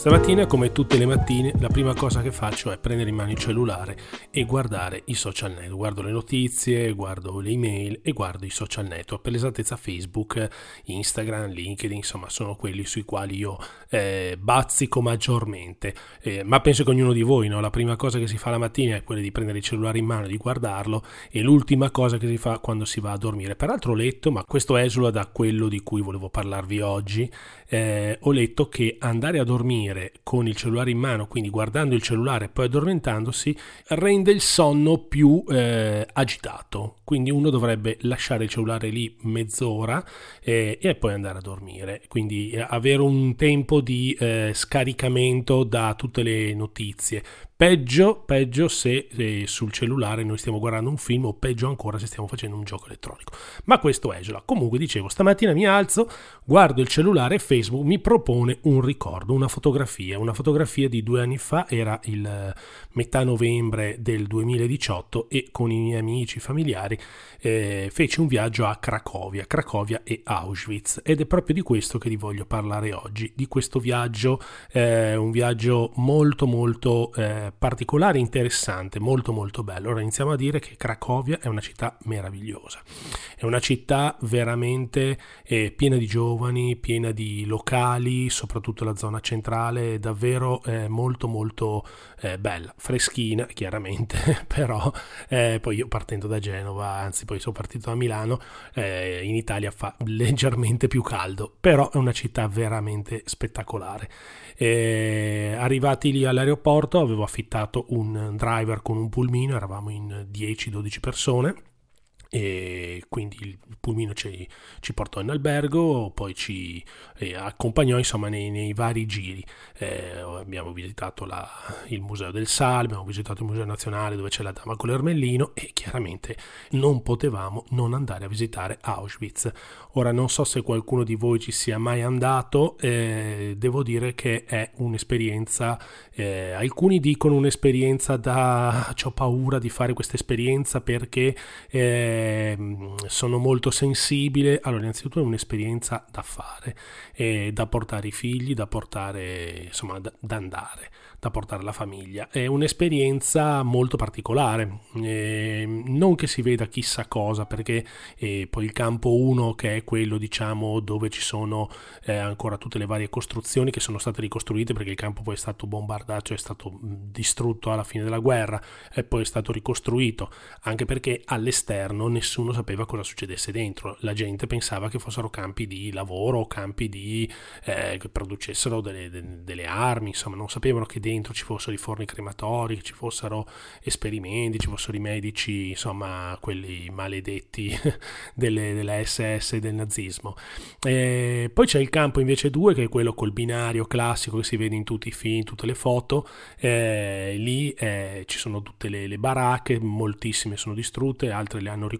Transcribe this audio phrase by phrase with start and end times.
[0.00, 3.36] Stamattina, come tutte le mattine, la prima cosa che faccio è prendere in mano il
[3.36, 3.98] cellulare
[4.30, 5.76] e guardare i social network.
[5.76, 9.20] Guardo le notizie, guardo le email e guardo i social network.
[9.20, 10.48] Per l'esattezza Facebook,
[10.84, 13.58] Instagram, LinkedIn, insomma, sono quelli sui quali io
[13.90, 15.94] eh, bazzico maggiormente.
[16.22, 17.60] Eh, ma penso che ognuno di voi, no?
[17.60, 20.06] la prima cosa che si fa la mattina è quella di prendere il cellulare in
[20.06, 23.54] mano, di guardarlo e l'ultima cosa che si fa quando si va a dormire.
[23.54, 27.30] Peraltro ho letto, ma questo esula da quello di cui volevo parlarvi oggi,
[27.68, 31.94] eh, ho letto che andare a dormire dormire con il cellulare in mano, quindi guardando
[31.94, 33.56] il cellulare e poi addormentandosi,
[33.88, 36.96] rende il sonno più eh, agitato.
[37.04, 40.04] Quindi uno dovrebbe lasciare il cellulare lì mezz'ora
[40.42, 42.02] eh, e poi andare a dormire.
[42.08, 47.22] Quindi eh, avere un tempo di eh, scaricamento da tutte le notizie
[47.60, 52.06] Peggio, peggio se eh, sul cellulare noi stiamo guardando un film o peggio ancora se
[52.06, 53.34] stiamo facendo un gioco elettronico.
[53.64, 54.40] Ma questo è Esola.
[54.42, 56.08] Comunque dicevo, stamattina mi alzo,
[56.42, 60.18] guardo il cellulare e Facebook mi propone un ricordo, una fotografia.
[60.18, 62.54] Una fotografia di due anni fa, era il eh,
[62.92, 66.98] metà novembre del 2018 e con i miei amici familiari
[67.40, 71.02] eh, feci un viaggio a Cracovia, Cracovia e Auschwitz.
[71.04, 74.40] Ed è proprio di questo che vi voglio parlare oggi, di questo viaggio,
[74.72, 77.12] eh, un viaggio molto molto...
[77.12, 79.90] Eh, particolare, interessante, molto molto bello.
[79.90, 82.80] Ora iniziamo a dire che Cracovia è una città meravigliosa,
[83.36, 89.98] è una città veramente eh, piena di giovani, piena di locali, soprattutto la zona centrale,
[89.98, 91.86] davvero eh, molto molto
[92.20, 94.92] eh, bella, freschina chiaramente, però
[95.28, 98.40] eh, poi io partendo da Genova, anzi poi sono partito da Milano,
[98.74, 104.08] eh, in Italia fa leggermente più caldo, però è una città veramente spettacolare.
[104.60, 111.54] Arrivati lì all'aeroporto avevo affittato un driver con un pulmino, eravamo in 10-12 persone
[112.32, 116.82] e quindi il pulmino ci, ci, portò in albergo, poi ci
[117.18, 119.44] eh, accompagnò insomma nei, nei vari giri.
[119.76, 121.48] Eh, abbiamo visitato la,
[121.88, 125.50] il Museo del Sale, abbiamo visitato il Museo Nazionale dove c'è la Dama con l'Ermellino
[125.54, 126.36] e chiaramente
[126.70, 129.50] non potevamo non andare a visitare Auschwitz.
[129.94, 134.44] Ora non so se qualcuno di voi ci sia mai andato, eh, devo dire che
[134.44, 135.80] è un'esperienza,
[136.12, 141.34] eh, alcuni dicono un'esperienza da ho paura di fare questa esperienza perché
[142.20, 144.60] eh, Ehm, sono molto sensibile.
[144.62, 146.76] Allora, innanzitutto è un'esperienza da fare,
[147.14, 152.28] eh, da portare i figli, da portare, insomma, da, da andare da portare alla famiglia.
[152.30, 157.84] È un'esperienza molto particolare, eh, non che si veda chissà cosa, perché
[158.16, 161.68] eh, poi il campo 1, che è quello diciamo dove ci sono
[162.04, 165.36] eh, ancora tutte le varie costruzioni che sono state ricostruite, perché il campo poi è
[165.36, 168.60] stato bombardato, cioè è stato distrutto alla fine della guerra
[168.92, 170.30] e poi è stato ricostruito,
[170.62, 175.92] anche perché all'esterno nessuno sapeva cosa succedesse dentro, la gente pensava che fossero campi di
[175.92, 177.30] lavoro campi di,
[177.64, 181.78] eh, che producessero delle, delle, delle armi, insomma non sapevano che dentro ci fossero i
[181.78, 183.48] forni crematori, che ci fossero
[183.82, 187.76] esperimenti, ci fossero i medici, insomma, quelli maledetti
[188.34, 190.36] delle, della SS e del nazismo.
[190.82, 194.56] E poi c'è il campo invece 2, che è quello col binario classico che si
[194.56, 196.26] vede in tutti i film, in tutte le foto.
[196.58, 201.88] Eh, lì eh, ci sono tutte le, le, baracche, moltissime sono distrutte, altre le hanno
[201.88, 201.99] ricostruite,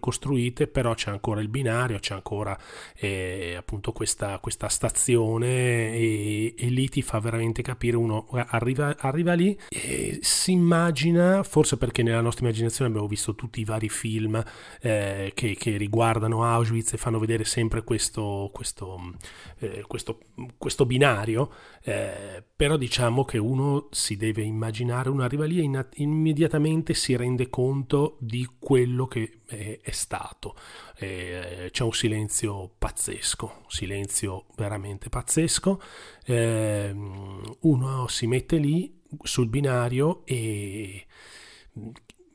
[0.67, 2.57] però c'è ancora il binario, c'è ancora
[2.95, 9.33] eh, appunto questa, questa stazione e, e lì ti fa veramente capire uno arriva arriva
[9.33, 14.43] lì e si immagina, forse perché nella nostra immaginazione abbiamo visto tutti i vari film
[14.81, 19.13] eh, che, che, riguardano Auschwitz e fanno vedere sempre questo, questo,
[19.59, 20.19] eh, questo,
[20.57, 21.51] questo binario,
[21.83, 27.15] eh, però diciamo che uno si deve immaginare, uno arriva lì e in, immediatamente si
[27.15, 30.55] rende conto di quello che è, è stato.
[30.97, 35.81] Eh, c'è un silenzio pazzesco, silenzio veramente pazzesco.
[36.23, 36.95] Eh,
[37.59, 41.05] uno si mette lì sul binario e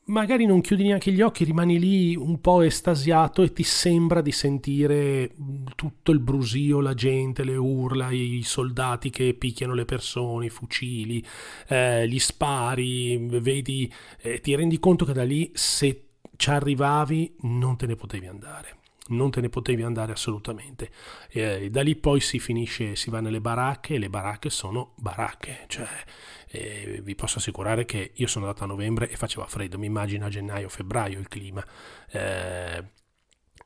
[0.05, 4.31] magari non chiudi neanche gli occhi, rimani lì un po' estasiato e ti sembra di
[4.31, 5.33] sentire
[5.75, 11.25] tutto il brusio, la gente, le urla, i soldati che picchiano le persone, i fucili,
[11.67, 13.91] eh, gli spari, vedi,
[14.21, 16.03] eh, ti rendi conto che da lì se
[16.37, 18.77] ci arrivavi non te ne potevi andare
[19.09, 20.91] non te ne potevi andare assolutamente.
[21.29, 25.65] Eh, da lì poi si finisce, si va nelle baracche e le baracche sono baracche,
[25.67, 25.87] cioè
[26.49, 30.25] eh, vi posso assicurare che io sono andato a novembre e faceva freddo, mi immagino
[30.25, 31.65] a gennaio-febbraio il clima.
[32.09, 32.83] Eh,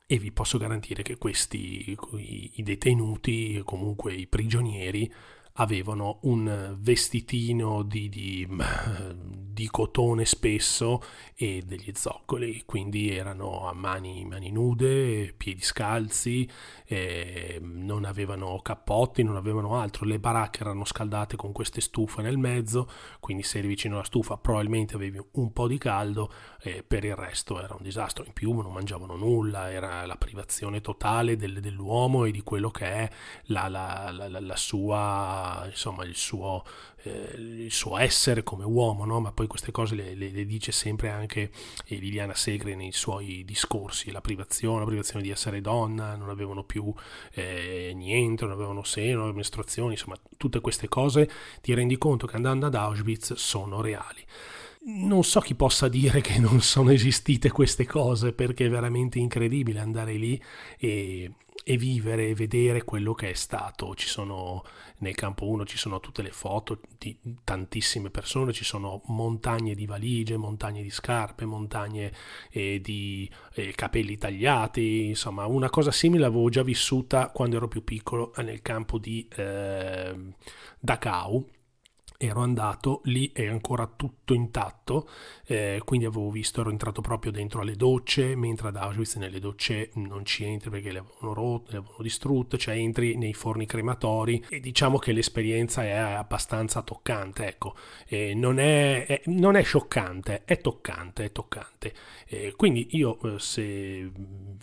[0.06, 5.10] e vi posso garantire che questi, i detenuti, comunque i prigionieri,
[5.54, 8.46] avevano un vestitino di, di,
[9.62, 11.00] di cotone spesso
[11.36, 16.50] e degli zoccoli, quindi erano a mani, mani nude, piedi scalzi,
[16.84, 22.38] eh, non avevano cappotti, non avevano altro, le baracche erano scaldate con queste stufe nel
[22.38, 27.04] mezzo, quindi se eri vicino alla stufa probabilmente avevi un po' di caldo, eh, per
[27.04, 31.60] il resto era un disastro, in più non mangiavano nulla, era la privazione totale del,
[31.60, 33.10] dell'uomo e di quello che è
[33.44, 36.64] la, la, la, la sua, insomma, il suo,
[37.02, 39.20] eh, il suo essere come uomo, no?
[39.20, 41.50] ma poi queste cose le, le, le dice sempre anche
[41.86, 46.64] eh, Liliana Segre nei suoi discorsi, la privazione, la privazione di essere donna, non avevano
[46.64, 46.92] più
[47.32, 51.28] eh, niente, non avevano seno, non avevano mestruazioni, insomma tutte queste cose.
[51.60, 54.24] Ti rendi conto che andando ad Auschwitz sono reali.
[54.84, 59.78] Non so chi possa dire che non sono esistite queste cose perché è veramente incredibile
[59.78, 60.42] andare lì
[60.76, 61.30] e,
[61.64, 63.94] e vivere e vedere quello che è stato.
[63.94, 64.62] Ci sono
[65.02, 69.84] nel campo 1 ci sono tutte le foto di tantissime persone, ci sono montagne di
[69.84, 72.12] valigie, montagne di scarpe, montagne
[72.50, 77.82] eh, di eh, capelli tagliati, insomma, una cosa simile l'avevo già vissuta quando ero più
[77.84, 80.14] piccolo nel campo di eh,
[80.78, 81.48] Dachau
[82.24, 85.08] ero andato, lì è ancora tutto intatto,
[85.44, 89.90] eh, quindi avevo visto, ero entrato proprio dentro alle docce, mentre ad Auschwitz nelle docce
[89.94, 94.44] non ci entri perché le avevano rotte, le avevano distrutte, cioè entri nei forni crematori
[94.48, 97.74] e diciamo che l'esperienza è abbastanza toccante, ecco,
[98.06, 101.92] eh, non, è, è, non, è, scioccante, è toccante, è toccante.
[102.28, 104.10] Eh, quindi io eh, se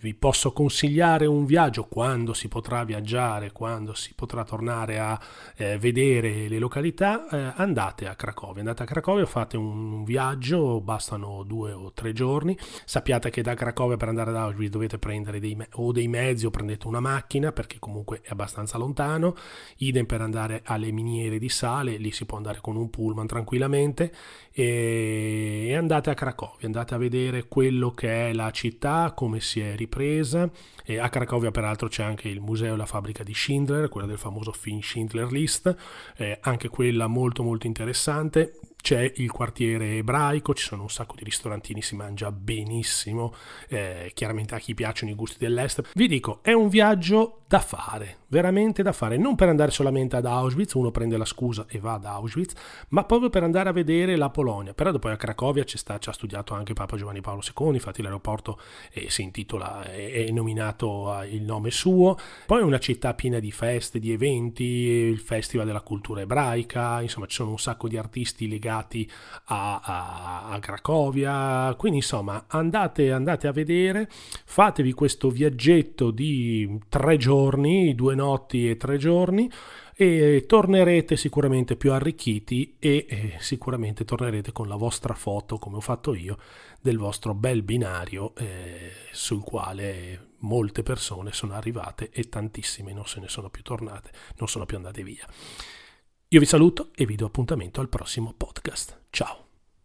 [0.00, 5.20] vi posso consigliare un viaggio quando si potrà viaggiare, quando si potrà tornare a
[5.56, 11.42] eh, vedere le località, eh, andate a Cracovia, andate a Cracovia, fate un viaggio, bastano
[11.44, 15.56] due o tre giorni, sappiate che da Cracovia per andare ad Auschwitz dovete prendere dei,
[15.74, 19.34] o dei mezzi o prendete una macchina perché comunque è abbastanza lontano,
[19.78, 24.12] idem per andare alle miniere di sale, lì si può andare con un pullman tranquillamente.
[24.52, 29.60] E, e andate a Cracovia, andate a vedere quello che è la città, come si
[29.60, 30.50] è ripresa,
[30.84, 34.18] e a Cracovia peraltro c'è anche il museo e la fabbrica di Schindler, quella del
[34.18, 35.74] famoso film Schindler List,
[36.16, 41.24] eh, anche quella molto molto interessante c'è il quartiere ebraico, ci sono un sacco di
[41.24, 43.34] ristorantini, si mangia benissimo,
[43.68, 45.90] eh, chiaramente a chi piacciono i gusti dell'est.
[45.94, 50.24] Vi dico, è un viaggio da fare, veramente da fare, non per andare solamente ad
[50.24, 52.54] Auschwitz, uno prende la scusa e va ad Auschwitz,
[52.88, 54.72] ma proprio per andare a vedere la Polonia.
[54.72, 58.02] Però poi a Cracovia ci, sta, ci ha studiato anche Papa Giovanni Paolo II, infatti
[58.02, 58.58] l'aeroporto
[58.92, 62.16] eh, si intitola, è, è nominato il nome suo.
[62.46, 67.26] Poi è una città piena di feste, di eventi, il Festival della cultura ebraica, insomma
[67.26, 69.10] ci sono un sacco di artisti legati legati
[69.46, 71.74] a, a, a Cracovia.
[71.76, 78.76] Quindi insomma andate, andate a vedere, fatevi questo viaggetto di tre giorni, due notti e
[78.76, 79.50] tre giorni
[79.94, 85.80] e tornerete sicuramente più arricchiti e eh, sicuramente tornerete con la vostra foto, come ho
[85.80, 86.38] fatto io,
[86.80, 93.20] del vostro bel binario eh, sul quale molte persone sono arrivate e tantissime non se
[93.20, 95.26] ne sono più tornate, non sono più andate via.
[96.28, 99.00] Io vi saluto e vi do appuntamento al prossimo podcast.
[99.10, 99.49] Ciao!